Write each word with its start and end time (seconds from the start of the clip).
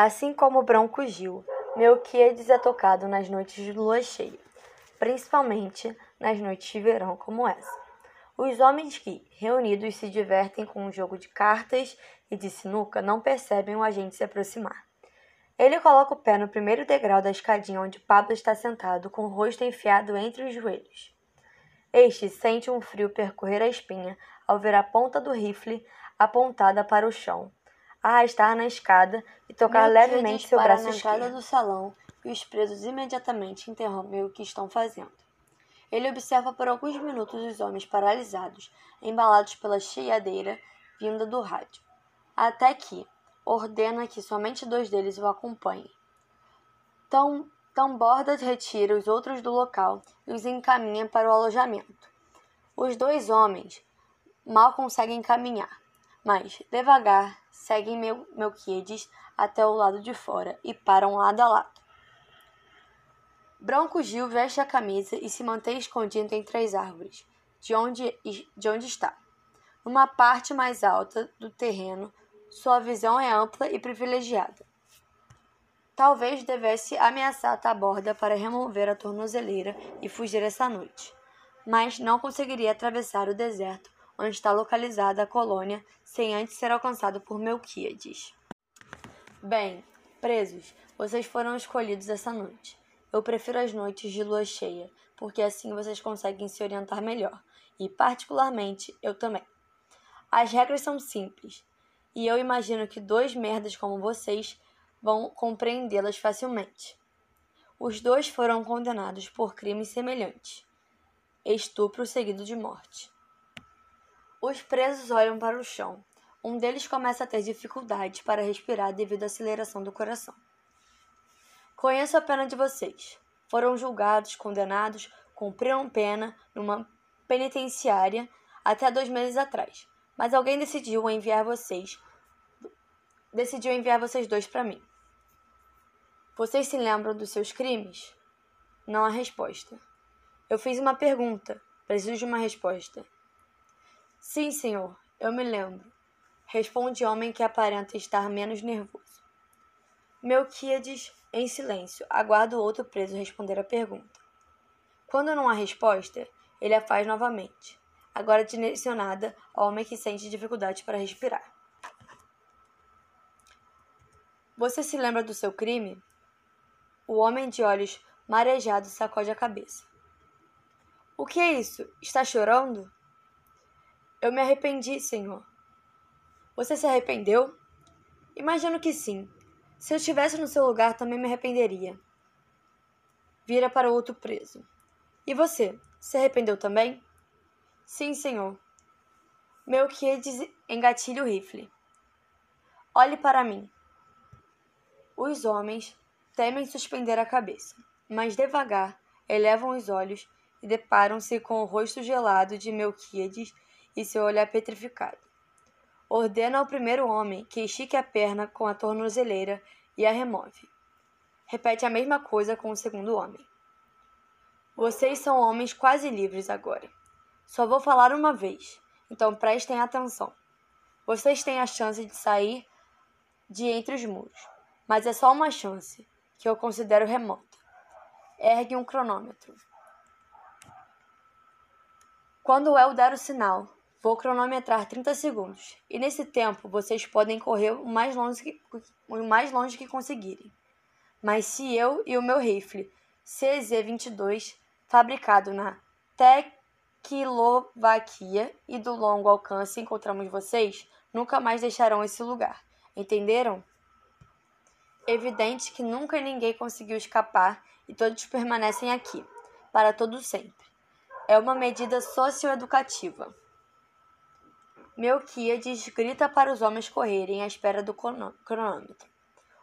Assim 0.00 0.32
como 0.32 0.62
Bronco 0.62 1.04
Gil, 1.08 1.44
Melquíades 1.74 2.48
é 2.48 2.56
tocado 2.56 3.08
nas 3.08 3.28
noites 3.28 3.64
de 3.64 3.72
lua 3.72 4.00
cheia, 4.00 4.38
principalmente 4.96 5.92
nas 6.20 6.38
noites 6.38 6.70
de 6.70 6.78
verão 6.78 7.16
como 7.16 7.48
essa. 7.48 7.76
Os 8.36 8.60
homens 8.60 8.96
que, 8.96 9.26
reunidos, 9.32 9.96
se 9.96 10.08
divertem 10.08 10.64
com 10.64 10.84
um 10.84 10.92
jogo 10.92 11.18
de 11.18 11.26
cartas 11.28 11.98
e 12.30 12.36
de 12.36 12.48
sinuca 12.48 13.02
não 13.02 13.20
percebem 13.20 13.74
o 13.74 13.82
agente 13.82 14.14
se 14.14 14.22
aproximar. 14.22 14.84
Ele 15.58 15.80
coloca 15.80 16.14
o 16.14 16.22
pé 16.22 16.38
no 16.38 16.46
primeiro 16.46 16.86
degrau 16.86 17.20
da 17.20 17.32
escadinha 17.32 17.80
onde 17.80 17.98
Pablo 17.98 18.32
está 18.32 18.54
sentado, 18.54 19.10
com 19.10 19.22
o 19.22 19.28
rosto 19.28 19.64
enfiado 19.64 20.16
entre 20.16 20.44
os 20.44 20.54
joelhos. 20.54 21.12
Este 21.92 22.28
sente 22.28 22.70
um 22.70 22.80
frio 22.80 23.10
percorrer 23.10 23.62
a 23.62 23.66
espinha 23.66 24.16
ao 24.46 24.60
ver 24.60 24.76
a 24.76 24.82
ponta 24.84 25.20
do 25.20 25.32
rifle 25.32 25.84
apontada 26.16 26.84
para 26.84 27.04
o 27.04 27.10
chão, 27.10 27.50
arrastar 28.08 28.56
na 28.56 28.66
escada 28.66 29.22
e 29.48 29.54
tocar 29.54 29.86
levemente 29.86 30.48
seu 30.48 30.58
braço 30.58 30.84
na 30.84 30.90
esquerdo. 30.90 31.16
entrada 31.16 31.34
do 31.34 31.42
salão 31.42 31.94
e 32.24 32.30
os 32.30 32.44
presos 32.44 32.84
imediatamente 32.84 33.70
interrompem 33.70 34.24
o 34.24 34.30
que 34.30 34.42
estão 34.42 34.68
fazendo. 34.68 35.12
Ele 35.90 36.08
observa 36.08 36.52
por 36.52 36.68
alguns 36.68 36.96
minutos 36.96 37.40
os 37.40 37.60
homens 37.60 37.84
paralisados, 37.84 38.72
embalados 39.00 39.54
pela 39.54 39.78
cheiadeira 39.78 40.58
vinda 40.98 41.26
do 41.26 41.40
rádio, 41.40 41.82
até 42.36 42.74
que 42.74 43.06
ordena 43.44 44.06
que 44.06 44.20
somente 44.20 44.66
dois 44.66 44.90
deles 44.90 45.18
o 45.18 45.26
acompanhem. 45.26 45.90
Tão, 47.08 47.48
tão 47.74 47.96
Borda 47.96 48.36
retira 48.36 48.96
os 48.96 49.06
outros 49.06 49.40
do 49.40 49.50
local 49.50 50.02
e 50.26 50.32
os 50.32 50.44
encaminha 50.44 51.06
para 51.06 51.28
o 51.28 51.32
alojamento. 51.32 52.08
Os 52.76 52.96
dois 52.96 53.30
homens 53.30 53.82
mal 54.44 54.74
conseguem 54.74 55.22
caminhar, 55.22 55.80
mas, 56.24 56.62
devagar, 56.70 57.38
seguem 57.50 57.98
Mel 57.98 58.26
Melquíades 58.34 59.08
até 59.36 59.64
o 59.64 59.72
lado 59.72 60.00
de 60.00 60.12
fora 60.12 60.58
e 60.64 60.74
param 60.74 61.16
lado 61.16 61.40
a 61.40 61.48
lado. 61.48 61.80
Bronco 63.60 64.02
Gil 64.02 64.28
veste 64.28 64.60
a 64.60 64.66
camisa 64.66 65.16
e 65.16 65.28
se 65.28 65.42
mantém 65.42 65.78
escondido 65.78 66.32
entre 66.32 66.58
as 66.58 66.74
árvores, 66.74 67.26
de 67.60 67.74
onde, 67.74 68.16
de 68.56 68.68
onde 68.68 68.86
está. 68.86 69.16
Numa 69.84 70.06
parte 70.06 70.54
mais 70.54 70.84
alta 70.84 71.32
do 71.38 71.50
terreno, 71.50 72.12
sua 72.50 72.78
visão 72.78 73.18
é 73.18 73.32
ampla 73.32 73.68
e 73.68 73.78
privilegiada. 73.78 74.66
Talvez 75.96 76.44
devesse 76.44 76.96
ameaçar 76.96 77.52
a 77.52 77.56
taborda 77.56 78.14
para 78.14 78.36
remover 78.36 78.88
a 78.88 78.94
tornozeleira 78.94 79.76
e 80.00 80.08
fugir 80.08 80.42
essa 80.42 80.68
noite, 80.68 81.12
mas 81.66 81.98
não 81.98 82.20
conseguiria 82.20 82.70
atravessar 82.70 83.28
o 83.28 83.34
deserto 83.34 83.90
onde 84.18 84.30
está 84.30 84.50
localizada 84.50 85.22
a 85.22 85.26
colônia 85.26 85.84
sem 86.02 86.34
antes 86.34 86.56
ser 86.56 86.72
alcançado 86.72 87.20
por 87.20 87.38
Melquíades. 87.38 88.34
Bem, 89.42 89.84
presos, 90.20 90.74
vocês 90.96 91.24
foram 91.24 91.54
escolhidos 91.54 92.08
essa 92.08 92.32
noite. 92.32 92.76
Eu 93.12 93.22
prefiro 93.22 93.58
as 93.58 93.72
noites 93.72 94.12
de 94.12 94.24
lua 94.24 94.44
cheia, 94.44 94.90
porque 95.16 95.40
assim 95.40 95.72
vocês 95.72 96.00
conseguem 96.00 96.48
se 96.48 96.62
orientar 96.62 97.00
melhor, 97.00 97.42
e 97.78 97.88
particularmente 97.88 98.92
eu 99.02 99.14
também. 99.14 99.46
As 100.30 100.52
regras 100.52 100.80
são 100.80 100.98
simples, 100.98 101.64
e 102.14 102.26
eu 102.26 102.36
imagino 102.36 102.88
que 102.88 103.00
dois 103.00 103.34
merdas 103.34 103.76
como 103.76 104.00
vocês 104.00 104.60
vão 105.00 105.30
compreendê-las 105.30 106.18
facilmente. 106.18 106.98
Os 107.78 108.00
dois 108.00 108.28
foram 108.28 108.64
condenados 108.64 109.28
por 109.28 109.54
crimes 109.54 109.88
semelhantes: 109.88 110.66
estupro 111.44 112.04
seguido 112.04 112.44
de 112.44 112.56
morte. 112.56 113.10
Os 114.40 114.62
presos 114.62 115.10
olham 115.10 115.36
para 115.36 115.58
o 115.58 115.64
chão. 115.64 116.04
Um 116.44 116.58
deles 116.58 116.86
começa 116.86 117.24
a 117.24 117.26
ter 117.26 117.42
dificuldades 117.42 118.22
para 118.22 118.42
respirar 118.42 118.92
devido 118.92 119.24
à 119.24 119.26
aceleração 119.26 119.82
do 119.82 119.90
coração. 119.90 120.32
Conheço 121.74 122.16
a 122.16 122.20
pena 122.20 122.46
de 122.46 122.54
vocês. 122.54 123.18
Foram 123.48 123.76
julgados, 123.76 124.36
condenados, 124.36 125.12
cumpriram 125.34 125.90
pena 125.90 126.36
numa 126.54 126.88
penitenciária 127.26 128.28
até 128.64 128.90
dois 128.92 129.08
meses 129.08 129.36
atrás. 129.36 129.88
Mas 130.16 130.32
alguém 130.32 130.56
decidiu 130.56 131.10
enviar 131.10 131.44
vocês. 131.44 132.00
Decidiu 133.32 133.72
enviar 133.72 133.98
vocês 133.98 134.28
dois 134.28 134.46
para 134.46 134.62
mim. 134.62 134.80
Vocês 136.36 136.68
se 136.68 136.78
lembram 136.78 137.16
dos 137.16 137.30
seus 137.30 137.50
crimes? 137.50 138.14
Não 138.86 139.04
há 139.04 139.08
resposta. 139.08 139.80
Eu 140.48 140.60
fiz 140.60 140.78
uma 140.78 140.94
pergunta. 140.94 141.60
Preciso 141.88 142.16
de 142.16 142.24
uma 142.24 142.38
resposta. 142.38 143.04
Sim, 144.20 144.50
senhor, 144.50 144.96
eu 145.20 145.32
me 145.32 145.42
lembro. 145.42 145.90
Responde 146.46 147.04
homem 147.04 147.32
que 147.32 147.42
aparenta 147.42 147.96
estar 147.96 148.28
menos 148.28 148.62
nervoso. 148.62 149.22
Melquíades, 150.22 151.12
em 151.32 151.46
silêncio, 151.46 152.04
aguarda 152.10 152.56
o 152.56 152.60
outro 152.60 152.84
preso 152.84 153.16
responder 153.16 153.58
a 153.58 153.64
pergunta. 153.64 154.20
Quando 155.06 155.34
não 155.34 155.48
há 155.48 155.52
resposta, 155.52 156.28
ele 156.60 156.74
a 156.74 156.86
faz 156.86 157.06
novamente, 157.06 157.78
agora 158.14 158.44
direcionada 158.44 159.36
ao 159.54 159.68
homem 159.68 159.84
que 159.84 159.96
sente 159.96 160.28
dificuldade 160.28 160.82
para 160.84 160.98
respirar. 160.98 161.54
Você 164.56 164.82
se 164.82 164.96
lembra 164.98 165.22
do 165.22 165.32
seu 165.32 165.52
crime? 165.52 166.02
O 167.06 167.18
homem 167.18 167.48
de 167.48 167.62
olhos 167.62 168.04
marejados 168.26 168.90
sacode 168.90 169.30
a 169.30 169.36
cabeça. 169.36 169.86
O 171.16 171.24
que 171.24 171.38
é 171.38 171.52
isso? 171.52 171.88
Está 172.02 172.24
chorando? 172.24 172.90
Eu 174.20 174.32
me 174.32 174.40
arrependi, 174.40 174.98
Senhor. 174.98 175.46
Você 176.56 176.76
se 176.76 176.86
arrependeu? 176.86 177.56
Imagino 178.34 178.80
que 178.80 178.92
sim. 178.92 179.30
Se 179.78 179.94
eu 179.94 179.96
estivesse 179.96 180.36
no 180.38 180.48
seu 180.48 180.66
lugar, 180.66 180.96
também 180.96 181.18
me 181.18 181.26
arrependeria. 181.26 181.98
Vira 183.46 183.70
para 183.70 183.88
o 183.88 183.94
outro 183.94 184.14
preso. 184.14 184.66
E 185.24 185.34
você, 185.34 185.78
se 186.00 186.16
arrependeu 186.16 186.56
também? 186.56 187.00
Sim, 187.86 188.12
senhor. 188.12 188.58
Meu 189.64 189.86
que 189.86 190.06
engatilha 190.68 191.22
o 191.22 191.26
rifle. 191.26 191.70
Olhe 192.92 193.16
para 193.16 193.44
mim. 193.44 193.70
Os 195.16 195.44
homens 195.44 195.96
temem 196.34 196.66
suspender 196.66 197.18
a 197.20 197.26
cabeça, 197.26 197.76
mas 198.08 198.34
devagar 198.34 199.00
elevam 199.28 199.76
os 199.76 199.88
olhos 199.88 200.28
e 200.60 200.66
deparam-se 200.66 201.38
com 201.38 201.62
o 201.62 201.64
rosto 201.64 202.02
gelado 202.02 202.58
de 202.58 202.72
Melquíades 202.72 203.54
e 203.98 204.04
seu 204.04 204.22
olhar 204.22 204.46
petrificado. 204.46 205.18
Ordena 206.08 206.60
ao 206.60 206.66
primeiro 206.66 207.08
homem 207.08 207.44
que 207.46 207.62
estique 207.62 207.96
a 207.96 208.02
perna 208.02 208.46
com 208.46 208.64
a 208.64 208.72
tornozeleira 208.72 209.60
e 209.96 210.06
a 210.06 210.12
remove. 210.12 210.70
Repete 211.46 211.84
a 211.84 211.90
mesma 211.90 212.20
coisa 212.20 212.56
com 212.56 212.70
o 212.70 212.76
segundo 212.76 213.16
homem. 213.16 213.44
Vocês 214.76 215.18
são 215.18 215.40
homens 215.40 215.72
quase 215.72 216.08
livres 216.10 216.48
agora. 216.48 216.88
Só 217.44 217.66
vou 217.66 217.80
falar 217.80 218.14
uma 218.14 218.32
vez, 218.32 218.80
então 219.10 219.34
prestem 219.34 219.80
atenção. 219.80 220.32
Vocês 221.04 221.42
têm 221.42 221.58
a 221.58 221.66
chance 221.66 222.04
de 222.04 222.14
sair 222.14 222.64
de 223.50 223.64
entre 223.64 223.96
os 223.96 224.04
muros, 224.04 224.48
mas 224.86 225.06
é 225.06 225.12
só 225.12 225.32
uma 225.32 225.50
chance, 225.50 226.06
que 226.38 226.48
eu 226.48 226.54
considero 226.54 227.04
remota. 227.04 227.58
Ergue 228.38 228.76
um 228.76 228.84
cronômetro. 228.84 229.56
Quando 232.44 232.70
o 232.70 232.78
El 232.78 232.94
der 232.94 233.12
o 233.12 233.18
sinal, 233.18 233.68
Vou 234.00 234.16
cronometrar 234.16 234.86
30 234.86 235.12
segundos, 235.14 235.76
e 235.90 235.98
nesse 235.98 236.24
tempo 236.24 236.68
vocês 236.68 237.04
podem 237.04 237.36
correr 237.38 237.72
o 237.72 237.84
mais 237.84 238.14
longe 238.14 238.42
que, 238.42 238.60
o 239.08 239.24
mais 239.24 239.50
longe 239.50 239.76
que 239.76 239.88
conseguirem. 239.88 240.52
Mas 241.20 241.46
se 241.46 241.76
eu 241.76 242.04
e 242.06 242.16
o 242.16 242.22
meu 242.22 242.38
rifle 242.38 242.88
CZ-22, 243.26 244.54
fabricado 244.86 245.52
na 245.52 245.76
Teclovaquia 247.02 248.54
e 248.68 248.78
do 248.78 248.94
longo 248.94 249.28
alcance 249.28 249.80
encontramos 249.80 250.30
vocês, 250.30 250.88
nunca 251.12 251.40
mais 251.40 251.60
deixarão 251.60 252.04
esse 252.04 252.22
lugar. 252.22 252.62
Entenderam? 252.96 253.64
Evidente 255.08 255.72
que 255.72 255.82
nunca 255.82 256.20
ninguém 256.20 256.54
conseguiu 256.54 256.96
escapar 256.96 257.64
e 257.88 257.94
todos 257.94 258.26
permanecem 258.26 258.92
aqui, 258.92 259.26
para 259.72 259.92
todo 259.92 260.22
sempre. 260.22 260.68
É 261.26 261.36
uma 261.36 261.54
medida 261.56 262.00
socioeducativa. 262.00 263.34
Melquíades 264.98 265.88
grita 265.90 266.28
para 266.28 266.52
os 266.52 266.60
homens 266.60 266.88
correrem 266.88 267.40
à 267.40 267.46
espera 267.46 267.84
do 267.84 267.94
cronômetro. 267.94 269.08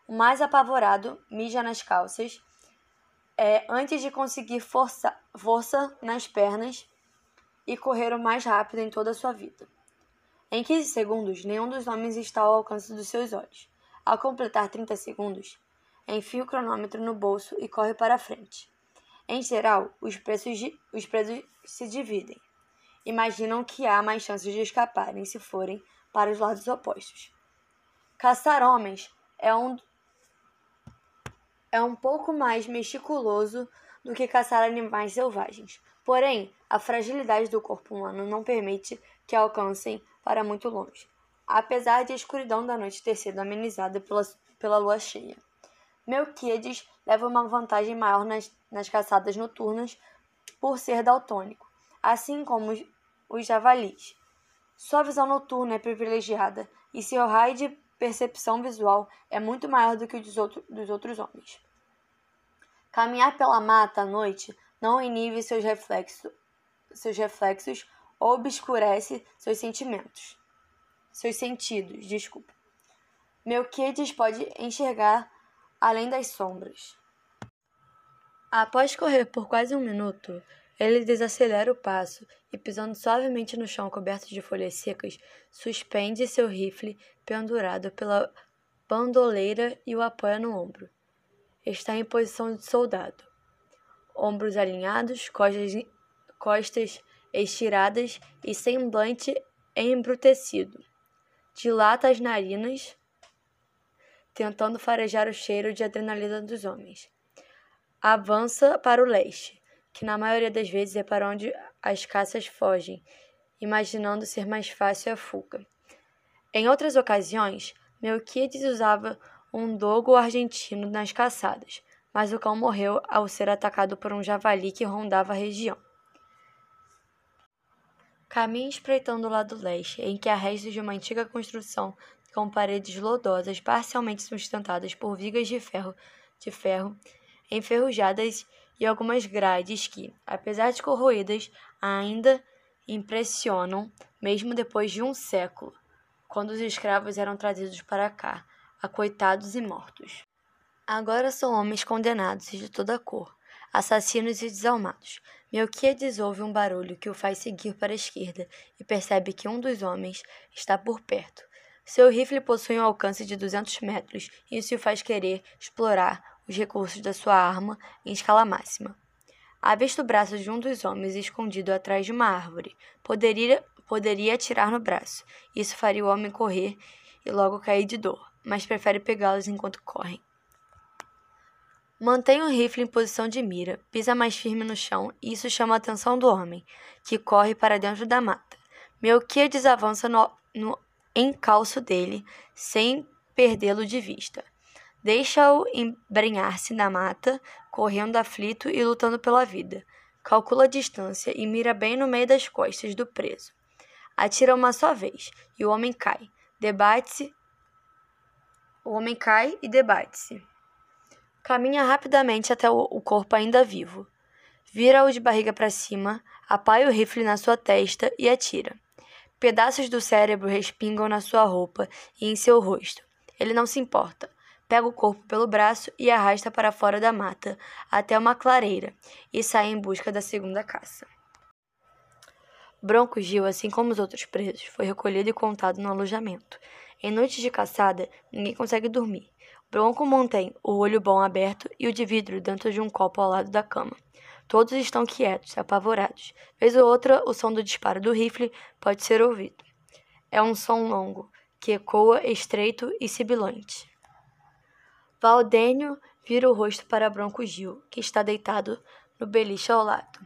O 0.08 0.14
mais 0.16 0.40
apavorado 0.40 1.22
mija 1.30 1.62
nas 1.62 1.82
calças 1.82 2.42
é, 3.38 3.66
antes 3.68 4.02
de 4.02 4.10
conseguir 4.10 4.62
força, 4.62 5.14
força 5.36 5.94
nas 6.02 6.26
pernas 6.26 6.90
e 7.68 7.76
correr 7.76 8.14
o 8.14 8.18
mais 8.18 8.46
rápido 8.46 8.80
em 8.80 8.90
toda 8.90 9.12
a 9.12 9.14
sua 9.14 9.34
vida. 9.34 9.68
Em 10.50 10.64
15 10.64 10.88
segundos, 10.88 11.44
nenhum 11.44 11.68
dos 11.68 11.86
homens 11.86 12.16
está 12.16 12.40
ao 12.40 12.54
alcance 12.54 12.94
dos 12.94 13.10
seus 13.10 13.34
olhos. 13.34 13.70
Ao 14.06 14.18
completar 14.18 14.70
30 14.70 14.96
segundos, 14.96 15.60
enfia 16.08 16.44
o 16.44 16.48
cronômetro 16.48 17.02
no 17.02 17.14
bolso 17.14 17.58
e 17.60 17.68
corre 17.68 17.94
para 17.94 18.16
a 18.16 18.18
frente. 18.18 18.72
Em 19.28 19.42
geral, 19.42 19.90
os, 20.00 20.16
preços, 20.16 20.58
os 20.94 21.06
presos 21.06 21.44
se 21.66 21.90
dividem 21.90 22.40
imaginam 23.06 23.64
que 23.64 23.86
há 23.86 24.02
mais 24.02 24.24
chances 24.24 24.52
de 24.52 24.62
escaparem 24.62 25.24
se 25.26 25.40
forem 25.40 25.84
para 26.12 26.32
os 26.32 26.40
lados 26.40 26.68
opostos. 26.68 27.34
Caçar 28.18 28.64
homens 28.64 29.14
é 29.38 29.54
um, 29.54 29.78
é 31.72 31.82
um 31.82 31.96
pouco 31.96 32.34
mais 32.34 32.66
meticuloso 32.66 33.68
do 34.04 34.14
que 34.14 34.28
caçar 34.28 34.64
animais 34.64 35.14
selvagens. 35.14 35.82
Porém, 36.04 36.54
a 36.70 36.80
fragilidade 36.80 37.50
do 37.50 37.60
corpo 37.60 37.96
humano 37.96 38.26
não 38.26 38.44
permite 38.44 39.00
que 39.28 39.36
alcancem 39.36 40.02
para 40.24 40.44
muito 40.44 40.70
longe, 40.70 41.08
apesar 41.48 42.04
de 42.06 42.14
a 42.14 42.16
escuridão 42.16 42.66
da 42.66 42.78
noite 42.78 43.04
ter 43.04 43.16
sido 43.16 43.40
amenizada 43.40 44.00
pela, 44.00 44.22
pela 44.60 44.78
lua 44.78 45.00
cheia. 45.00 45.36
Melquíades 46.08 46.88
leva 47.06 47.28
uma 47.28 47.48
vantagem 47.48 47.96
maior 47.96 48.24
nas, 48.24 48.52
nas 48.72 48.88
caçadas 48.88 49.36
noturnas 49.36 50.00
por 50.62 50.78
ser 50.78 51.04
daltônico, 51.04 51.68
assim 52.02 52.46
como 52.46 52.72
os, 53.30 53.46
javalis. 53.46 54.16
Sua 54.78 55.04
visão 55.04 55.26
noturna 55.26 55.76
é 55.76 55.80
privilegiada 55.80 56.70
e 56.94 57.02
seu 57.02 57.26
raio 57.28 57.56
de 57.56 57.70
percepção 57.98 58.62
visual 58.62 59.10
é 59.30 59.40
muito 59.40 59.70
maior 59.70 59.96
do 59.96 60.08
que 60.08 60.18
o 60.18 60.22
dos, 60.22 60.38
outro, 60.38 60.64
dos 60.70 60.90
outros 60.90 61.18
homens. 61.20 61.60
Caminhar 62.92 63.38
pela 63.38 63.60
mata 63.60 64.02
à 64.02 64.06
noite 64.06 64.58
não 64.82 65.02
inibe 65.02 65.42
seus 65.42 65.64
reflexos, 65.64 66.32
seus 66.94 67.18
reflexos 67.18 67.90
ou 68.20 68.34
obscurece 68.34 69.26
seus 69.38 69.58
sentimentos. 69.58 70.38
Seus 71.12 71.38
sentidos, 71.38 72.06
desculpa. 72.06 72.54
Melquiades 73.46 74.12
pode 74.12 74.52
enxergar 74.58 75.32
além 75.80 76.10
das 76.10 76.28
sombras. 76.28 76.98
Após 78.52 78.96
correr 78.96 79.26
por 79.26 79.48
quase 79.48 79.76
um 79.76 79.80
minuto, 79.80 80.42
ele 80.80 81.06
desacelera 81.06 81.72
o 81.72 81.76
passo 81.76 82.28
e, 82.52 82.58
pisando 82.58 82.96
suavemente 82.96 83.58
no 83.58 83.68
chão 83.68 83.90
coberto 83.90 84.28
de 84.28 84.42
folhas 84.42 84.76
secas, 84.76 85.18
suspende 85.50 86.28
seu 86.28 86.48
rifle 86.48 86.98
pendurado 87.26 87.92
pela 87.92 88.32
bandoleira 88.88 89.80
e 89.86 89.96
o 89.96 90.02
apoia 90.02 90.38
no 90.38 90.56
ombro. 90.56 90.90
Está 91.66 91.96
em 91.96 92.04
posição 92.04 92.56
de 92.56 92.66
soldado. 92.66 93.24
Ombros 94.16 94.58
alinhados, 94.58 95.30
costas, 95.30 95.74
costas 96.38 97.02
estiradas 97.34 98.20
e 98.44 98.54
semblante 98.54 99.34
embrutecido. 99.76 100.84
Dilata 101.56 102.10
as 102.10 102.20
narinas, 102.20 102.98
tentando 104.34 104.78
farejar 104.78 105.28
o 105.28 105.34
cheiro 105.34 105.74
de 105.74 105.84
adrenalina 105.84 106.42
dos 106.42 106.66
homens. 106.66 107.10
Avança 108.02 108.78
para 108.78 109.02
o 109.02 109.06
leste 109.06 109.62
que 109.96 110.04
na 110.04 110.18
maioria 110.18 110.52
das 110.52 110.70
vezes 110.70 110.98
é 110.98 111.04
para 111.04 111.30
onde 111.30 111.54
as 111.82 112.06
caças 112.06 112.46
fogem, 112.46 113.02
imaginando 113.62 114.26
ser 114.26 114.46
mais 114.46 114.68
fácil 114.68 115.14
a 115.14 115.16
fuga. 115.16 115.66
Em 116.54 116.68
outras 116.68 116.98
ocasiões, 116.98 117.74
Melquiades 118.02 118.66
usava 118.66 119.18
um 119.54 119.78
dogo 119.78 120.14
argentino 120.14 120.90
nas 120.90 121.14
caçadas, 121.14 121.82
mas 122.14 122.34
o 122.34 122.40
cão 122.40 122.58
morreu 122.58 123.02
ao 123.08 123.26
ser 123.30 123.48
atacado 123.48 123.96
por 123.96 124.12
um 124.12 124.22
javali 124.22 124.70
que 124.70 124.84
rondava 124.84 125.32
a 125.32 125.38
região. 125.38 125.78
Caminha 128.28 128.68
espreitando 128.68 129.28
o 129.28 129.32
lado 129.32 129.56
leste, 129.56 130.02
em 130.02 130.18
que 130.18 130.28
há 130.28 130.36
restos 130.36 130.74
de 130.74 130.82
uma 130.82 130.92
antiga 130.92 131.24
construção 131.24 131.96
com 132.34 132.50
paredes 132.50 132.98
lodosas 132.98 133.62
parcialmente 133.62 134.24
sustentadas 134.24 134.94
por 134.94 135.16
vigas 135.16 135.48
de 135.48 135.58
ferro, 135.62 135.96
de 136.38 136.52
ferro 136.52 137.00
enferrujadas 137.50 138.46
e 138.80 138.86
algumas 138.86 139.26
grades 139.26 139.88
que, 139.88 140.14
apesar 140.26 140.72
de 140.72 140.82
corroídas, 140.82 141.52
ainda 141.82 142.44
impressionam, 142.88 143.92
mesmo 144.22 144.54
depois 144.54 144.92
de 144.92 145.02
um 145.02 145.14
século, 145.14 145.74
quando 146.28 146.52
os 146.52 146.60
escravos 146.60 147.18
eram 147.18 147.38
trazidos 147.38 147.82
para 147.82 148.10
cá, 148.10 148.46
acoitados 148.82 149.56
e 149.56 149.62
mortos. 149.62 150.26
Agora 150.86 151.32
são 151.32 151.54
homens 151.54 151.84
condenados 151.84 152.48
de 152.52 152.70
toda 152.70 153.00
cor, 153.00 153.36
assassinos 153.74 154.42
e 154.42 154.48
desalmados. 154.48 155.20
Melquiades 155.52 156.20
ouve 156.20 156.42
um 156.42 156.52
barulho 156.52 156.98
que 156.98 157.10
o 157.10 157.14
faz 157.14 157.38
seguir 157.38 157.74
para 157.76 157.92
a 157.92 157.96
esquerda 157.96 158.48
e 158.80 158.84
percebe 158.84 159.34
que 159.34 159.48
um 159.48 159.60
dos 159.60 159.82
homens 159.82 160.22
está 160.54 160.78
por 160.78 161.02
perto. 161.02 161.44
Seu 161.86 162.10
rifle 162.10 162.42
possui 162.42 162.80
um 162.80 162.84
alcance 162.84 163.26
de 163.26 163.36
200 163.36 163.80
metros 163.82 164.30
e 164.50 164.58
isso 164.58 164.76
o 164.76 164.80
faz 164.80 165.02
querer 165.02 165.44
explorar 165.60 166.35
os 166.48 166.56
recursos 166.56 167.02
da 167.02 167.14
sua 167.14 167.36
arma 167.36 167.78
em 168.06 168.12
escala 168.12 168.46
máxima. 168.46 168.96
Avista 169.62 170.02
o 170.02 170.06
braço 170.06 170.38
de 170.38 170.50
um 170.50 170.60
dos 170.60 170.86
homens 170.86 171.16
escondido 171.16 171.72
atrás 171.72 172.06
de 172.06 172.12
uma 172.12 172.28
árvore. 172.28 172.76
Poderia, 173.04 173.64
poderia 173.88 174.36
atirar 174.36 174.70
no 174.70 174.80
braço. 174.80 175.26
Isso 175.56 175.76
faria 175.76 176.06
o 176.06 176.08
homem 176.08 176.30
correr 176.30 176.78
e 177.26 177.32
logo 177.32 177.60
cair 177.60 177.86
de 177.86 177.98
dor, 177.98 178.32
mas 178.44 178.66
prefere 178.66 179.00
pegá-los 179.00 179.48
enquanto 179.48 179.82
correm. 179.84 180.22
Mantém 182.00 182.42
o 182.42 182.50
rifle 182.50 182.84
em 182.84 182.88
posição 182.88 183.28
de 183.28 183.42
mira, 183.42 183.80
pisa 183.90 184.14
mais 184.14 184.36
firme 184.36 184.64
no 184.64 184.76
chão 184.76 185.12
e 185.22 185.34
isso 185.34 185.50
chama 185.50 185.74
a 185.74 185.78
atenção 185.78 186.20
do 186.20 186.28
homem, 186.28 186.64
que 187.04 187.18
corre 187.18 187.56
para 187.56 187.80
dentro 187.80 188.06
da 188.06 188.22
mata. 188.22 188.58
Melquiades 189.02 189.66
avança 189.66 190.08
no, 190.08 190.30
no 190.54 190.78
encalço 191.16 191.82
dele, 191.82 192.24
sem 192.54 193.08
perdê-lo 193.34 193.86
de 193.86 194.00
vista. 194.00 194.44
Deixa-o 195.06 195.68
embrenhar-se 195.72 196.74
na 196.74 196.90
mata, 196.90 197.40
correndo 197.70 198.16
aflito 198.16 198.68
e 198.68 198.84
lutando 198.84 199.20
pela 199.20 199.46
vida. 199.46 199.86
Calcula 200.24 200.64
a 200.64 200.68
distância 200.68 201.32
e 201.40 201.46
mira 201.46 201.76
bem 201.76 201.96
no 201.96 202.08
meio 202.08 202.26
das 202.26 202.50
costas 202.50 202.96
do 202.96 203.06
preso. 203.06 203.54
Atira 204.18 204.56
uma 204.56 204.74
só 204.74 204.96
vez 204.96 205.30
e 205.60 205.64
o 205.64 205.70
homem 205.70 205.94
cai. 205.94 206.28
Debate-se. 206.60 207.32
O 208.84 208.94
homem 208.94 209.14
cai 209.14 209.56
e 209.62 209.70
debate-se. 209.70 210.42
Caminha 211.44 211.84
rapidamente 211.84 212.52
até 212.52 212.68
o 212.68 213.00
corpo 213.00 213.36
ainda 213.36 213.64
vivo. 213.64 214.08
Vira-o 214.74 215.12
de 215.12 215.20
barriga 215.20 215.54
para 215.54 215.70
cima, 215.70 216.20
apaia 216.50 216.88
o 216.88 216.92
rifle 216.92 217.24
na 217.24 217.38
sua 217.38 217.56
testa 217.56 218.12
e 218.18 218.28
atira. 218.28 218.76
Pedaços 219.40 219.88
do 219.88 220.02
cérebro 220.02 220.50
respingam 220.50 221.08
na 221.08 221.22
sua 221.22 221.44
roupa 221.44 221.88
e 222.20 222.26
em 222.26 222.36
seu 222.36 222.60
rosto. 222.60 223.04
Ele 223.40 223.54
não 223.54 223.68
se 223.68 223.80
importa 223.80 224.34
pega 224.68 224.88
o 224.88 224.94
corpo 224.94 225.24
pelo 225.28 225.48
braço 225.48 225.92
e 225.98 226.10
arrasta 226.10 226.50
para 226.50 226.72
fora 226.72 227.00
da 227.00 227.12
mata, 227.12 227.58
até 227.92 228.18
uma 228.18 228.36
clareira, 228.36 228.94
e 229.32 229.44
sai 229.44 229.68
em 229.68 229.80
busca 229.80 230.12
da 230.12 230.22
segunda 230.22 230.64
caça. 230.64 231.06
Bronco 232.82 233.20
Gil, 233.20 233.46
assim 233.46 233.70
como 233.70 233.92
os 233.92 234.00
outros 234.00 234.26
presos, 234.26 234.64
foi 234.66 234.86
recolhido 234.86 235.30
e 235.30 235.34
contado 235.34 235.82
no 235.82 235.90
alojamento. 235.90 236.60
Em 237.02 237.12
noites 237.12 237.42
de 237.42 237.50
caçada, 237.50 238.10
ninguém 238.32 238.54
consegue 238.54 238.88
dormir. 238.88 239.30
Bronco 239.72 240.06
mantém 240.06 240.54
o 240.64 240.78
olho 240.78 241.02
bom 241.02 241.20
aberto 241.20 241.70
e 241.80 241.88
o 241.88 241.94
de 241.94 242.06
vidro 242.06 242.40
dentro 242.40 242.72
de 242.72 242.80
um 242.80 242.90
copo 242.90 243.22
ao 243.22 243.30
lado 243.30 243.50
da 243.50 243.64
cama. 243.64 243.96
Todos 244.48 244.74
estão 244.74 245.06
quietos, 245.06 245.58
apavorados. 245.58 246.34
Vez 246.60 246.76
ou 246.76 246.88
outra, 246.88 247.24
o 247.28 247.34
som 247.34 247.52
do 247.52 247.64
disparo 247.64 248.00
do 248.00 248.12
rifle 248.12 248.52
pode 248.80 249.04
ser 249.04 249.22
ouvido. 249.22 249.64
É 250.32 250.42
um 250.42 250.54
som 250.54 250.88
longo, 250.88 251.32
que 251.60 251.72
ecoa 251.72 252.22
estreito 252.24 252.92
e 253.02 253.10
sibilante. 253.10 253.95
Valdênio 255.26 256.00
vira 256.24 256.48
o 256.48 256.54
rosto 256.54 256.86
para 256.86 257.10
Bronco 257.10 257.44
Gil, 257.44 257.82
que 257.90 258.00
está 258.00 258.22
deitado 258.22 258.80
no 259.20 259.26
beliche 259.26 259.72
ao 259.72 259.84
lado. 259.84 260.20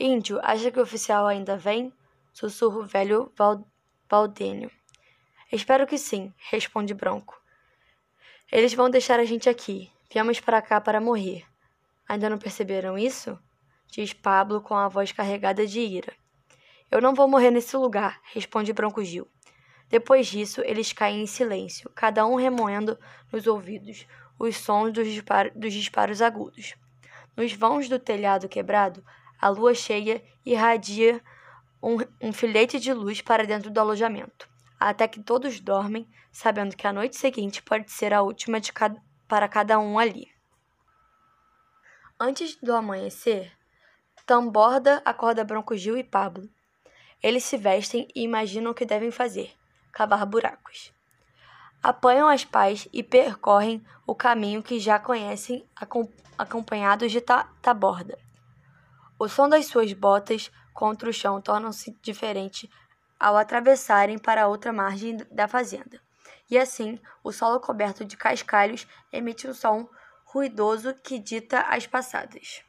Índio, 0.00 0.40
acha 0.42 0.68
que 0.68 0.80
o 0.80 0.82
oficial 0.82 1.28
ainda 1.28 1.56
vem? 1.56 1.92
Sussurra 2.32 2.78
o 2.78 2.84
velho 2.84 3.32
Val 3.36 3.64
Valdênio. 4.10 4.68
Espero 5.52 5.86
que 5.86 5.96
sim, 5.96 6.34
responde 6.50 6.92
Bronco. 6.92 7.40
Eles 8.50 8.74
vão 8.74 8.90
deixar 8.90 9.20
a 9.20 9.24
gente 9.24 9.48
aqui. 9.48 9.92
Viemos 10.12 10.40
para 10.40 10.60
cá 10.60 10.80
para 10.80 11.00
morrer. 11.00 11.46
Ainda 12.08 12.28
não 12.28 12.36
perceberam 12.36 12.98
isso? 12.98 13.38
Diz 13.86 14.12
Pablo 14.12 14.60
com 14.60 14.74
a 14.74 14.88
voz 14.88 15.12
carregada 15.12 15.64
de 15.64 15.78
ira. 15.78 16.12
Eu 16.90 17.00
não 17.00 17.14
vou 17.14 17.28
morrer 17.28 17.52
nesse 17.52 17.76
lugar, 17.76 18.20
responde 18.32 18.72
Bronco 18.72 19.04
Gil. 19.04 19.28
Depois 19.88 20.26
disso, 20.26 20.60
eles 20.64 20.92
caem 20.92 21.22
em 21.22 21.26
silêncio, 21.26 21.90
cada 21.94 22.26
um 22.26 22.34
remoendo 22.34 22.98
nos 23.32 23.46
ouvidos 23.46 24.06
os 24.38 24.56
sons 24.56 24.92
dos, 24.92 25.06
dos 25.54 25.72
disparos 25.72 26.20
agudos. 26.20 26.74
Nos 27.36 27.52
vãos 27.52 27.88
do 27.88 27.98
telhado 27.98 28.48
quebrado, 28.48 29.04
a 29.40 29.48
lua 29.48 29.74
cheia 29.74 30.22
irradia 30.44 31.22
um, 31.82 31.98
um 32.20 32.32
filete 32.32 32.80
de 32.80 32.92
luz 32.92 33.20
para 33.20 33.46
dentro 33.46 33.70
do 33.70 33.78
alojamento, 33.78 34.48
até 34.78 35.06
que 35.06 35.22
todos 35.22 35.60
dormem, 35.60 36.08
sabendo 36.32 36.76
que 36.76 36.86
a 36.86 36.92
noite 36.92 37.16
seguinte 37.16 37.62
pode 37.62 37.90
ser 37.90 38.12
a 38.12 38.22
última 38.22 38.60
cada, 38.74 39.00
para 39.28 39.48
cada 39.48 39.78
um 39.78 39.98
ali. 39.98 40.28
Antes 42.18 42.56
do 42.56 42.74
amanhecer, 42.74 43.52
Tamborda 44.26 45.00
acorda 45.04 45.44
Bronco 45.44 45.76
Gil 45.76 45.96
e 45.96 46.02
Pablo. 46.02 46.48
Eles 47.22 47.44
se 47.44 47.56
vestem 47.56 48.08
e 48.14 48.22
imaginam 48.22 48.72
o 48.72 48.74
que 48.74 48.84
devem 48.84 49.10
fazer 49.10 49.54
cavar 49.96 50.26
buracos. 50.26 50.92
Apanham 51.82 52.28
as 52.28 52.44
pás 52.44 52.86
e 52.92 53.02
percorrem 53.02 53.82
o 54.06 54.14
caminho 54.14 54.62
que 54.62 54.78
já 54.78 54.98
conhecem, 54.98 55.66
acompanhados 56.36 57.10
de 57.10 57.22
taborda. 57.62 58.18
O 59.18 59.26
som 59.26 59.48
das 59.48 59.64
suas 59.64 59.94
botas 59.94 60.52
contra 60.74 61.08
o 61.08 61.12
chão 61.14 61.40
torna-se 61.40 61.96
diferente 62.02 62.70
ao 63.18 63.38
atravessarem 63.38 64.18
para 64.18 64.42
a 64.42 64.48
outra 64.48 64.70
margem 64.70 65.16
da 65.30 65.48
fazenda. 65.48 65.98
E 66.50 66.58
assim, 66.58 67.00
o 67.24 67.32
solo 67.32 67.58
coberto 67.58 68.04
de 68.04 68.18
cascalhos 68.18 68.86
emite 69.10 69.48
um 69.48 69.54
som 69.54 69.88
ruidoso 70.26 70.92
que 70.92 71.18
dita 71.18 71.60
as 71.60 71.86
passadas. 71.86 72.62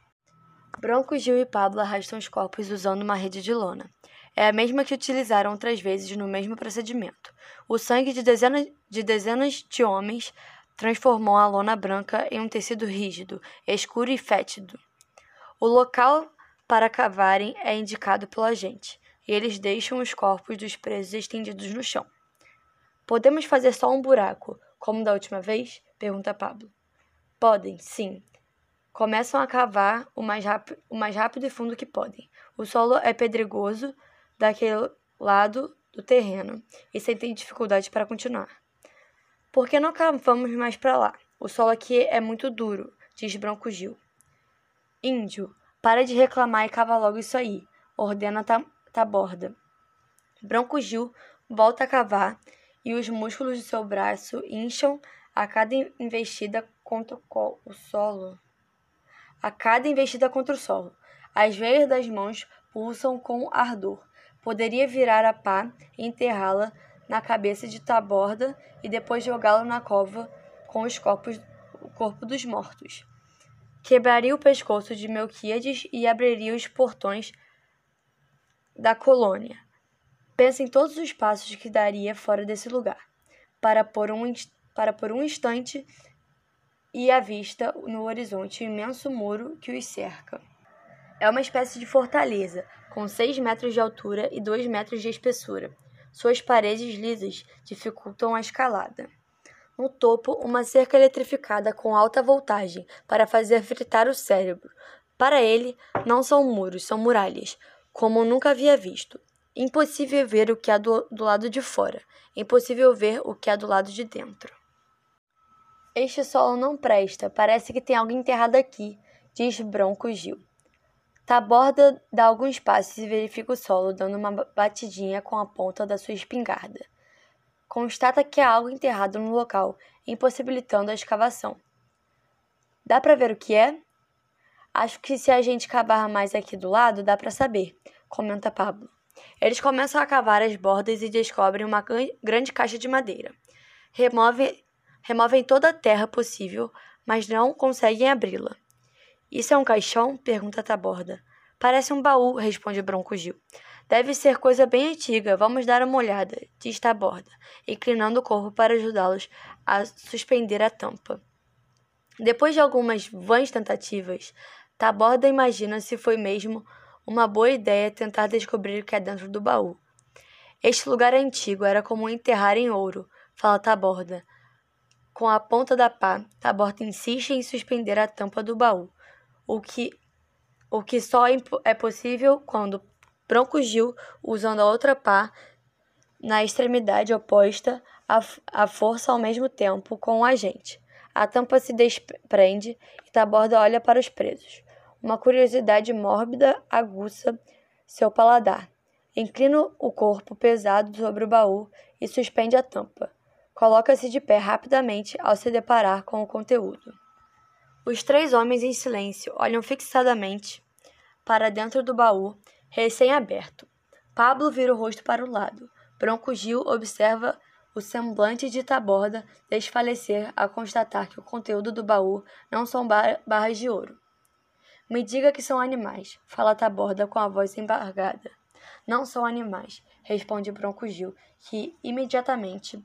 Bronco, 0.78 1.18
Gil 1.18 1.36
e 1.36 1.44
Pablo 1.44 1.80
arrastam 1.80 2.18
os 2.18 2.26
corpos 2.26 2.70
usando 2.70 3.02
uma 3.02 3.16
rede 3.16 3.42
de 3.42 3.52
lona. 3.52 3.90
É 4.38 4.46
a 4.46 4.52
mesma 4.52 4.84
que 4.84 4.94
utilizaram 4.94 5.50
outras 5.50 5.80
vezes 5.80 6.16
no 6.16 6.28
mesmo 6.28 6.54
procedimento. 6.54 7.34
O 7.68 7.76
sangue 7.76 8.12
de 8.12 8.22
dezenas 8.22 8.68
de, 8.88 9.02
dezenas 9.02 9.66
de 9.68 9.82
homens 9.82 10.32
transformou 10.76 11.36
a 11.36 11.48
lona 11.48 11.74
branca 11.74 12.28
em 12.30 12.38
um 12.38 12.48
tecido 12.48 12.86
rígido, 12.86 13.42
escuro 13.66 14.12
e 14.12 14.16
fétido. 14.16 14.78
O 15.58 15.66
local 15.66 16.30
para 16.68 16.88
cavarem 16.88 17.52
é 17.64 17.76
indicado 17.76 18.28
pelo 18.28 18.46
agente, 18.46 19.00
e 19.26 19.32
eles 19.32 19.58
deixam 19.58 19.98
os 19.98 20.14
corpos 20.14 20.56
dos 20.56 20.76
presos 20.76 21.14
estendidos 21.14 21.74
no 21.74 21.82
chão. 21.82 22.06
Podemos 23.08 23.44
fazer 23.44 23.72
só 23.72 23.90
um 23.90 24.00
buraco, 24.00 24.56
como 24.78 25.02
da 25.02 25.14
última 25.14 25.40
vez? 25.40 25.82
pergunta 25.98 26.32
Pablo. 26.32 26.70
Podem, 27.40 27.76
sim. 27.80 28.22
Começam 28.92 29.40
a 29.40 29.48
cavar 29.48 30.06
o 30.14 30.22
mais, 30.22 30.44
o 30.88 30.96
mais 30.96 31.16
rápido 31.16 31.44
e 31.44 31.50
fundo 31.50 31.74
que 31.74 31.84
podem. 31.84 32.30
O 32.56 32.64
solo 32.64 32.98
é 32.98 33.12
pedregoso 33.12 33.92
daquele 34.38 34.90
lado 35.18 35.76
do 35.92 36.02
terreno 36.02 36.62
e 36.92 37.00
sem 37.00 37.16
ter 37.16 37.32
dificuldade 37.34 37.90
para 37.90 38.06
continuar. 38.06 38.48
Por 39.50 39.68
que 39.68 39.80
não 39.80 39.92
cavamos 39.92 40.50
mais 40.52 40.76
para 40.76 40.96
lá? 40.96 41.14
O 41.40 41.48
solo 41.48 41.70
aqui 41.70 42.02
é 42.04 42.20
muito 42.20 42.50
duro, 42.50 42.92
diz 43.16 43.34
Bronco 43.36 43.70
Gil. 43.70 43.98
Índio, 45.02 45.54
para 45.80 46.04
de 46.04 46.14
reclamar 46.14 46.66
e 46.66 46.68
cava 46.68 46.96
logo 46.96 47.18
isso 47.18 47.36
aí, 47.36 47.66
ordena 47.96 48.44
Taborda. 48.92 49.54
Bronco 50.42 50.80
Gil 50.80 51.12
volta 51.48 51.84
a 51.84 51.86
cavar 51.86 52.38
e 52.84 52.94
os 52.94 53.08
músculos 53.08 53.58
do 53.58 53.64
seu 53.64 53.84
braço 53.84 54.42
incham 54.46 55.00
a 55.34 55.46
cada 55.46 55.74
investida 55.98 56.68
contra 56.82 57.18
o 57.32 57.72
solo. 57.72 58.38
A 59.40 59.50
cada 59.50 59.88
investida 59.88 60.28
contra 60.28 60.54
o 60.54 60.58
solo. 60.58 60.96
As 61.34 61.56
veias 61.56 61.88
das 61.88 62.08
mãos 62.08 62.46
pulsam 62.72 63.18
com 63.18 63.48
ardor. 63.52 64.07
Poderia 64.42 64.86
virar 64.86 65.24
a 65.24 65.32
pá 65.32 65.72
e 65.96 66.06
enterrá-la 66.06 66.72
na 67.08 67.20
cabeça 67.20 67.66
de 67.66 67.80
Taborda 67.80 68.56
e 68.82 68.88
depois 68.88 69.24
jogá-la 69.24 69.64
na 69.64 69.80
cova 69.80 70.30
com 70.66 70.82
os 70.82 70.98
corpos, 70.98 71.40
o 71.80 71.88
corpo 71.90 72.24
dos 72.26 72.44
mortos. 72.44 73.06
Quebraria 73.82 74.34
o 74.34 74.38
pescoço 74.38 74.94
de 74.94 75.08
Melquíades 75.08 75.86
e 75.92 76.06
abriria 76.06 76.54
os 76.54 76.66
portões 76.66 77.32
da 78.76 78.94
colônia. 78.94 79.58
Pensa 80.36 80.62
em 80.62 80.68
todos 80.68 80.96
os 80.96 81.12
passos 81.12 81.54
que 81.56 81.70
daria 81.70 82.14
fora 82.14 82.44
desse 82.44 82.68
lugar, 82.68 83.08
para 83.60 83.82
por 83.82 84.10
um, 84.10 84.32
para 84.74 84.92
por 84.92 85.10
um 85.10 85.22
instante 85.22 85.86
e 86.94 87.10
à 87.10 87.18
vista 87.18 87.72
no 87.86 88.02
horizonte 88.04 88.62
o 88.62 88.66
imenso 88.66 89.10
muro 89.10 89.56
que 89.56 89.76
os 89.76 89.84
cerca. 89.86 90.40
É 91.20 91.28
uma 91.28 91.40
espécie 91.40 91.80
de 91.80 91.86
fortaleza, 91.86 92.64
com 92.90 93.08
6 93.08 93.40
metros 93.40 93.74
de 93.74 93.80
altura 93.80 94.28
e 94.30 94.40
2 94.40 94.68
metros 94.68 95.02
de 95.02 95.08
espessura. 95.08 95.76
Suas 96.12 96.40
paredes 96.40 96.94
lisas 96.96 97.44
dificultam 97.64 98.36
a 98.36 98.40
escalada. 98.40 99.10
No 99.76 99.88
topo, 99.88 100.32
uma 100.34 100.62
cerca 100.62 100.96
eletrificada 100.96 101.72
com 101.72 101.94
alta 101.94 102.22
voltagem 102.22 102.86
para 103.06 103.26
fazer 103.26 103.62
fritar 103.62 104.08
o 104.08 104.14
cérebro. 104.14 104.70
Para 105.16 105.42
ele, 105.42 105.76
não 106.06 106.22
são 106.22 106.44
muros, 106.44 106.84
são 106.84 106.96
muralhas, 106.96 107.58
como 107.92 108.24
nunca 108.24 108.50
havia 108.50 108.76
visto. 108.76 109.20
Impossível 109.56 110.26
ver 110.26 110.52
o 110.52 110.56
que 110.56 110.70
há 110.70 110.78
do, 110.78 111.04
do 111.10 111.24
lado 111.24 111.50
de 111.50 111.60
fora, 111.60 112.00
impossível 112.36 112.94
ver 112.94 113.20
o 113.24 113.34
que 113.34 113.50
há 113.50 113.56
do 113.56 113.66
lado 113.66 113.90
de 113.90 114.04
dentro. 114.04 114.54
Este 115.96 116.22
solo 116.22 116.56
não 116.56 116.76
presta, 116.76 117.28
parece 117.28 117.72
que 117.72 117.80
tem 117.80 117.96
alguém 117.96 118.18
enterrado 118.18 118.54
aqui, 118.54 118.96
diz 119.34 119.60
Bronco 119.60 120.12
Gil. 120.12 120.47
Taborda 121.28 122.02
dá 122.10 122.24
alguns 122.24 122.58
passos 122.58 122.96
e 122.96 123.06
verifica 123.06 123.52
o 123.52 123.56
solo, 123.56 123.92
dando 123.92 124.16
uma 124.16 124.30
batidinha 124.56 125.20
com 125.20 125.36
a 125.36 125.44
ponta 125.44 125.84
da 125.84 125.98
sua 125.98 126.14
espingarda. 126.14 126.80
Constata 127.68 128.24
que 128.24 128.40
há 128.40 128.48
algo 128.48 128.70
enterrado 128.70 129.18
no 129.18 129.32
local, 129.32 129.76
impossibilitando 130.06 130.90
a 130.90 130.94
escavação. 130.94 131.54
Dá 132.82 132.98
para 132.98 133.14
ver 133.14 133.30
o 133.30 133.36
que 133.36 133.54
é? 133.54 133.78
Acho 134.72 134.98
que 135.00 135.18
se 135.18 135.30
a 135.30 135.42
gente 135.42 135.68
cavar 135.68 136.08
mais 136.08 136.34
aqui 136.34 136.56
do 136.56 136.70
lado, 136.70 137.02
dá 137.02 137.14
para 137.14 137.30
saber, 137.30 137.76
comenta 138.08 138.50
Pablo. 138.50 138.88
Eles 139.38 139.60
começam 139.60 140.00
a 140.00 140.06
cavar 140.06 140.40
as 140.40 140.56
bordas 140.56 141.02
e 141.02 141.10
descobrem 141.10 141.66
uma 141.66 141.84
grande 142.24 142.54
caixa 142.54 142.78
de 142.78 142.88
madeira. 142.88 143.34
Removem, 143.92 144.64
removem 145.02 145.44
toda 145.44 145.68
a 145.68 145.74
terra 145.74 146.08
possível, 146.08 146.72
mas 147.04 147.28
não 147.28 147.52
conseguem 147.52 148.08
abri-la. 148.08 148.56
Isso 149.30 149.52
é 149.52 149.58
um 149.58 149.64
caixão? 149.64 150.16
pergunta 150.16 150.62
Taborda. 150.62 151.22
Parece 151.58 151.92
um 151.92 152.00
baú, 152.00 152.34
responde 152.34 152.80
Bronco 152.80 153.14
Gil. 153.14 153.34
Deve 153.86 154.14
ser 154.14 154.38
coisa 154.38 154.64
bem 154.64 154.92
antiga, 154.92 155.36
vamos 155.36 155.66
dar 155.66 155.82
uma 155.82 155.98
olhada, 155.98 156.40
diz 156.58 156.80
Taborda, 156.80 157.30
inclinando 157.66 158.20
o 158.20 158.22
corpo 158.22 158.50
para 158.50 158.74
ajudá-los 158.74 159.28
a 159.66 159.84
suspender 159.84 160.62
a 160.62 160.70
tampa. 160.70 161.22
Depois 162.18 162.54
de 162.54 162.60
algumas 162.60 163.08
vãs 163.08 163.50
tentativas, 163.50 164.32
Taborda 164.78 165.28
imagina 165.28 165.80
se 165.80 165.98
foi 165.98 166.16
mesmo 166.16 166.64
uma 167.06 167.26
boa 167.26 167.50
ideia 167.50 167.90
tentar 167.90 168.28
descobrir 168.28 168.82
o 168.82 168.84
que 168.84 168.96
é 168.96 169.00
dentro 169.00 169.28
do 169.28 169.40
baú. 169.40 169.76
Este 170.62 170.88
lugar 170.88 171.12
é 171.12 171.18
antigo, 171.18 171.64
era 171.64 171.82
comum 171.82 172.08
enterrar 172.08 172.56
em 172.56 172.70
ouro, 172.70 173.08
fala 173.34 173.58
Taborda. 173.58 174.24
Com 175.12 175.28
a 175.28 175.38
ponta 175.38 175.76
da 175.76 175.90
pá, 175.90 176.24
Taborda 176.40 176.82
insiste 176.82 177.34
em 177.34 177.42
suspender 177.42 177.98
a 177.98 178.08
tampa 178.08 178.42
do 178.42 178.56
baú 178.56 178.90
o 179.48 179.62
que, 179.62 179.90
o 180.70 180.82
que 180.82 181.00
só 181.00 181.24
é 181.64 181.72
possível 181.72 182.38
quando 182.38 182.82
Bronco 183.26 183.60
Gil, 183.62 183.96
usando 184.22 184.60
a 184.60 184.66
outra 184.66 184.94
pá 184.94 185.32
na 186.20 186.44
extremidade 186.44 187.14
oposta, 187.14 187.82
a, 188.06 188.20
a 188.52 188.66
força 188.66 189.10
ao 189.10 189.18
mesmo 189.18 189.48
tempo 189.48 189.96
com 189.96 190.20
o 190.20 190.24
agente. 190.24 190.78
A 191.14 191.26
tampa 191.26 191.58
se 191.58 191.72
desprende 191.72 192.78
e 193.06 193.10
Taborda 193.10 193.58
olha 193.58 193.80
para 193.80 193.98
os 193.98 194.08
presos. 194.08 194.62
Uma 195.02 195.16
curiosidade 195.16 195.92
mórbida 195.92 196.62
aguça 196.68 197.38
seu 197.86 198.10
paladar. 198.10 198.70
Inclina 199.16 199.68
o 199.78 199.90
corpo 199.90 200.34
pesado 200.34 200.94
sobre 200.96 201.24
o 201.24 201.28
baú 201.28 201.70
e 201.98 202.06
suspende 202.06 202.54
a 202.54 202.62
tampa. 202.62 203.10
Coloca-se 203.54 204.10
de 204.10 204.20
pé 204.20 204.36
rapidamente 204.36 205.16
ao 205.20 205.34
se 205.34 205.50
deparar 205.50 206.02
com 206.04 206.22
o 206.22 206.26
conteúdo. 206.26 207.07
Os 207.88 208.02
três 208.02 208.34
homens 208.34 208.62
em 208.62 208.74
silêncio 208.74 209.32
olham 209.38 209.62
fixadamente 209.62 210.62
para 211.24 211.50
dentro 211.50 211.82
do 211.82 211.94
baú, 211.94 212.36
recém-aberto. 212.68 213.66
Pablo 214.14 214.50
vira 214.50 214.74
o 214.74 214.76
rosto 214.76 215.02
para 215.02 215.24
o 215.24 215.30
lado. 215.30 215.70
Bronco 215.98 216.34
Gil 216.34 216.60
observa 216.66 217.40
o 217.74 217.80
semblante 217.80 218.50
de 218.50 218.62
Taborda 218.62 219.24
desfalecer 219.48 220.30
a 220.36 220.46
constatar 220.46 221.08
que 221.08 221.18
o 221.18 221.22
conteúdo 221.22 221.72
do 221.72 221.82
baú 221.82 222.22
não 222.52 222.66
são 222.66 222.86
bar 222.86 223.22
barras 223.26 223.56
de 223.56 223.70
ouro. 223.70 223.98
Me 224.90 225.02
diga 225.02 225.32
que 225.32 225.40
são 225.40 225.58
animais, 225.58 226.20
fala 226.26 226.54
Taborda 226.54 227.06
com 227.06 227.18
a 227.18 227.26
voz 227.26 227.56
embargada. 227.56 228.30
Não 228.86 229.06
são 229.06 229.24
animais, 229.24 229.82
responde 230.02 230.52
Bronco 230.52 230.86
Gil, 230.86 231.14
que 231.40 231.74
imediatamente 231.82 232.84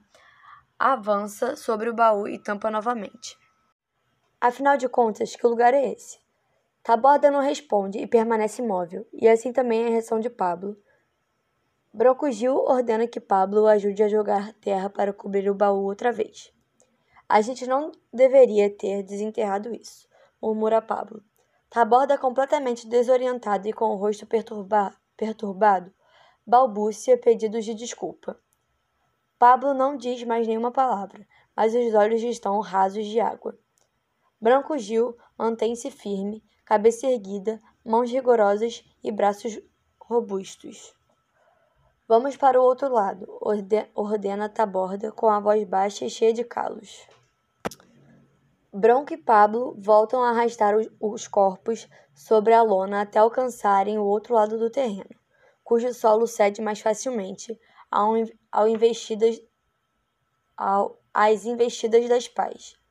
avança 0.79 1.57
sobre 1.57 1.89
o 1.89 1.93
baú 1.93 2.25
e 2.25 2.39
tampa 2.39 2.71
novamente. 2.71 3.42
Afinal 4.43 4.75
de 4.75 4.89
contas, 4.89 5.37
que 5.37 5.47
lugar 5.47 5.73
é 5.73 5.93
esse? 5.93 6.19
Taborda 6.83 7.31
não 7.31 7.39
responde 7.39 7.99
e 7.99 8.05
permanece 8.05 8.61
imóvel, 8.61 9.07
e 9.13 9.25
assim 9.25 9.53
também 9.53 9.83
é 9.83 9.87
a 9.87 9.89
reação 9.91 10.19
de 10.19 10.29
Pablo. 10.29 10.75
Bronco 11.93 12.29
Gil 12.29 12.57
ordena 12.57 13.07
que 13.07 13.21
Pablo 13.21 13.61
o 13.61 13.67
ajude 13.67 14.03
a 14.03 14.09
jogar 14.09 14.51
terra 14.55 14.89
para 14.89 15.13
cobrir 15.13 15.49
o 15.49 15.55
baú 15.55 15.85
outra 15.85 16.11
vez. 16.11 16.53
A 17.29 17.39
gente 17.39 17.65
não 17.65 17.93
deveria 18.11 18.69
ter 18.69 19.01
desenterrado 19.01 19.73
isso, 19.73 20.09
murmura 20.41 20.81
Pablo. 20.81 21.23
Taborda, 21.69 22.17
completamente 22.17 22.85
desorientado 22.85 23.65
e 23.69 23.71
com 23.71 23.91
o 23.91 23.95
rosto 23.95 24.27
perturba 24.27 24.93
perturbado, 25.15 25.89
balbucia 26.45 27.17
pedidos 27.17 27.63
de 27.63 27.73
desculpa. 27.73 28.37
Pablo 29.39 29.73
não 29.73 29.95
diz 29.95 30.21
mais 30.25 30.45
nenhuma 30.45 30.69
palavra, 30.69 31.25
mas 31.55 31.73
os 31.73 31.93
olhos 31.93 32.21
estão 32.21 32.59
rasos 32.59 33.05
de 33.05 33.21
água. 33.21 33.57
Branco 34.43 34.77
Gil 34.77 35.17
mantém-se 35.37 35.89
firme, 35.89 36.43
cabeça 36.65 37.07
erguida, 37.07 37.61
mãos 37.81 38.11
rigorosas 38.11 38.83
e 39.01 39.09
braços 39.09 39.57
robustos. 39.97 40.93
Vamos 42.09 42.35
para 42.35 42.59
o 42.59 42.63
outro 42.65 42.91
lado, 42.91 43.25
ordena 43.95 44.49
Taborda 44.49 45.13
com 45.13 45.29
a 45.29 45.39
voz 45.39 45.63
baixa 45.63 46.03
e 46.03 46.09
cheia 46.09 46.33
de 46.33 46.43
calos. 46.43 47.07
Bronco 48.73 49.13
e 49.13 49.17
Pablo 49.17 49.77
voltam 49.79 50.21
a 50.21 50.31
arrastar 50.31 50.75
os 50.99 51.25
corpos 51.25 51.87
sobre 52.13 52.53
a 52.53 52.61
lona 52.61 53.03
até 53.03 53.19
alcançarem 53.19 53.97
o 53.97 54.03
outro 54.03 54.33
lado 54.33 54.59
do 54.59 54.69
terreno, 54.69 55.15
cujo 55.63 55.93
solo 55.93 56.27
cede 56.27 56.61
mais 56.61 56.81
facilmente 56.81 57.57
ao, 57.89 58.11
ao 58.51 58.67
investidas, 58.67 59.41
ao, 60.57 60.99
às 61.13 61.45
investidas 61.45 62.09
das 62.09 62.27
pás. 62.27 62.82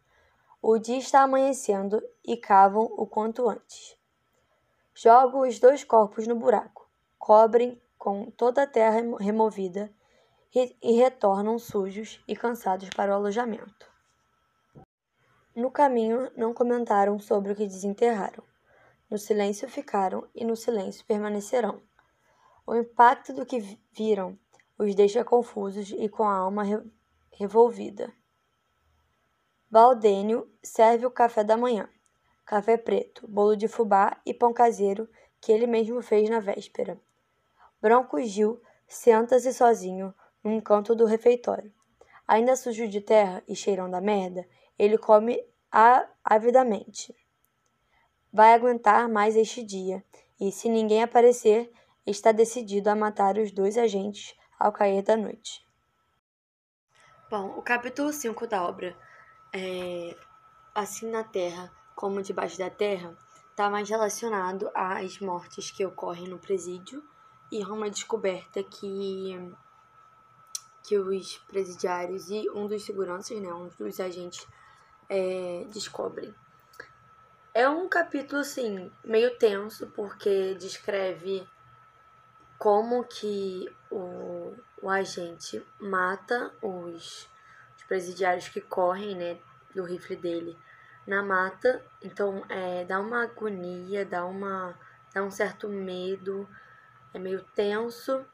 O 0.64 0.78
dia 0.78 0.98
está 0.98 1.22
amanhecendo 1.22 2.00
e 2.24 2.36
cavam 2.36 2.84
o 2.96 3.04
quanto 3.04 3.48
antes. 3.48 3.98
Jogam 4.94 5.40
os 5.40 5.58
dois 5.58 5.82
corpos 5.82 6.28
no 6.28 6.36
buraco, 6.36 6.88
cobrem 7.18 7.82
com 7.98 8.30
toda 8.30 8.62
a 8.62 8.66
terra 8.66 9.00
removida 9.18 9.92
e 10.54 10.92
retornam 10.92 11.58
sujos 11.58 12.22
e 12.28 12.36
cansados 12.36 12.88
para 12.90 13.10
o 13.10 13.16
alojamento. 13.16 13.90
No 15.52 15.68
caminho, 15.68 16.30
não 16.36 16.54
comentaram 16.54 17.18
sobre 17.18 17.50
o 17.50 17.56
que 17.56 17.66
desenterraram. 17.66 18.44
No 19.10 19.18
silêncio 19.18 19.68
ficaram 19.68 20.28
e 20.32 20.44
no 20.44 20.54
silêncio 20.54 21.04
permanecerão. 21.04 21.82
O 22.64 22.76
impacto 22.76 23.32
do 23.32 23.44
que 23.44 23.80
viram 23.90 24.38
os 24.78 24.94
deixa 24.94 25.24
confusos 25.24 25.90
e 25.90 26.08
com 26.08 26.22
a 26.22 26.36
alma 26.36 26.62
re 26.62 26.80
revolvida. 27.32 28.14
Valdênio 29.72 30.52
serve 30.62 31.06
o 31.06 31.10
café 31.10 31.42
da 31.42 31.56
manhã. 31.56 31.88
Café 32.44 32.76
preto, 32.76 33.26
bolo 33.26 33.56
de 33.56 33.66
fubá 33.66 34.20
e 34.26 34.34
pão 34.34 34.52
caseiro 34.52 35.08
que 35.40 35.50
ele 35.50 35.66
mesmo 35.66 36.02
fez 36.02 36.28
na 36.28 36.40
véspera. 36.40 37.00
Bronco 37.80 38.20
Gil 38.20 38.60
senta-se 38.86 39.50
sozinho 39.50 40.14
num 40.44 40.60
canto 40.60 40.94
do 40.94 41.06
refeitório. 41.06 41.72
Ainda 42.28 42.54
sujo 42.54 42.86
de 42.86 43.00
terra 43.00 43.42
e 43.48 43.56
cheirão 43.56 43.88
da 43.88 43.98
merda, 43.98 44.46
ele 44.78 44.98
come 44.98 45.42
avidamente. 46.22 47.16
Vai 48.30 48.52
aguentar 48.52 49.08
mais 49.08 49.36
este 49.36 49.62
dia, 49.62 50.04
e 50.38 50.52
se 50.52 50.68
ninguém 50.68 51.02
aparecer, 51.02 51.72
está 52.06 52.30
decidido 52.30 52.90
a 52.90 52.94
matar 52.94 53.38
os 53.38 53.50
dois 53.50 53.78
agentes 53.78 54.36
ao 54.58 54.70
cair 54.70 55.02
da 55.02 55.16
noite. 55.16 55.66
Bom, 57.30 57.54
o 57.56 57.62
capítulo 57.62 58.12
5 58.12 58.46
da 58.46 58.68
obra 58.68 58.94
é, 59.52 60.16
assim 60.74 61.10
na 61.10 61.22
Terra 61.22 61.70
como 61.94 62.22
debaixo 62.22 62.58
da 62.58 62.70
Terra, 62.70 63.16
está 63.50 63.68
mais 63.70 63.88
relacionado 63.88 64.70
às 64.74 65.20
mortes 65.20 65.70
que 65.70 65.84
ocorrem 65.84 66.28
no 66.28 66.38
presídio 66.38 67.02
e 67.50 67.62
a 67.62 67.68
uma 67.68 67.90
descoberta 67.90 68.62
que 68.62 69.54
que 70.82 70.98
os 70.98 71.38
presidiários 71.46 72.28
e 72.28 72.50
um 72.50 72.66
dos 72.66 72.84
seguranças, 72.84 73.40
né, 73.40 73.54
um 73.54 73.68
dos 73.68 74.00
agentes 74.00 74.44
é, 75.08 75.64
descobrem. 75.68 76.34
É 77.54 77.68
um 77.68 77.88
capítulo 77.88 78.40
assim 78.40 78.90
meio 79.04 79.38
tenso 79.38 79.86
porque 79.88 80.56
descreve 80.56 81.46
como 82.58 83.04
que 83.04 83.72
o, 83.90 84.56
o 84.82 84.90
agente 84.90 85.64
mata 85.78 86.52
os 86.60 87.28
presidiários 87.92 88.48
que 88.48 88.58
correm, 88.58 89.14
né, 89.14 89.38
do 89.74 89.84
rifle 89.84 90.16
dele 90.16 90.56
na 91.06 91.22
mata. 91.22 91.84
Então, 92.00 92.42
é, 92.48 92.86
dá 92.86 92.98
uma 92.98 93.24
agonia, 93.24 94.02
dá 94.02 94.24
uma 94.24 94.74
dá 95.12 95.22
um 95.22 95.30
certo 95.30 95.68
medo, 95.68 96.48
é 97.12 97.18
meio 97.18 97.44
tenso. 97.54 98.24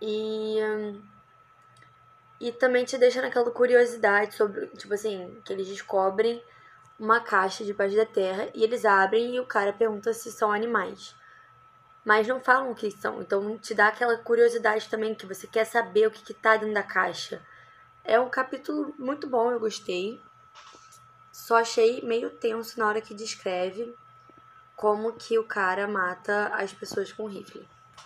E 0.00 0.56
e 2.40 2.52
também 2.52 2.84
te 2.84 2.96
deixa 2.96 3.20
naquela 3.20 3.50
curiosidade 3.50 4.34
sobre, 4.36 4.68
tipo 4.68 4.94
assim, 4.94 5.40
que 5.44 5.52
eles 5.52 5.66
descobrem 5.66 6.40
uma 6.98 7.18
caixa 7.18 7.64
debaixo 7.64 7.96
da 7.96 8.06
terra 8.06 8.48
e 8.54 8.62
eles 8.62 8.84
abrem 8.84 9.34
e 9.34 9.40
o 9.40 9.46
cara 9.46 9.72
pergunta 9.72 10.12
se 10.12 10.30
são 10.30 10.52
animais. 10.52 11.16
Mas 12.04 12.28
não 12.28 12.40
falam 12.40 12.70
o 12.70 12.74
que 12.74 12.88
são. 12.92 13.20
Então 13.20 13.58
te 13.58 13.74
dá 13.74 13.88
aquela 13.88 14.16
curiosidade 14.18 14.88
também 14.88 15.12
que 15.12 15.26
você 15.26 15.48
quer 15.48 15.64
saber 15.64 16.06
o 16.06 16.10
que, 16.12 16.22
que 16.22 16.34
tá 16.34 16.56
dentro 16.56 16.74
da 16.74 16.84
caixa. 16.84 17.42
É 18.04 18.18
um 18.18 18.28
capítulo 18.28 18.94
muito 18.98 19.28
bom, 19.28 19.50
eu 19.50 19.60
gostei. 19.60 20.20
Só 21.32 21.56
achei 21.56 22.02
meio 22.02 22.30
tenso 22.30 22.78
na 22.78 22.86
hora 22.86 23.00
que 23.00 23.14
descreve 23.14 23.94
como 24.74 25.12
que 25.12 25.38
o 25.38 25.44
cara 25.44 25.86
mata 25.86 26.48
as 26.48 26.72
pessoas 26.72 27.12
com 27.12 27.26
rifle. 27.26 27.68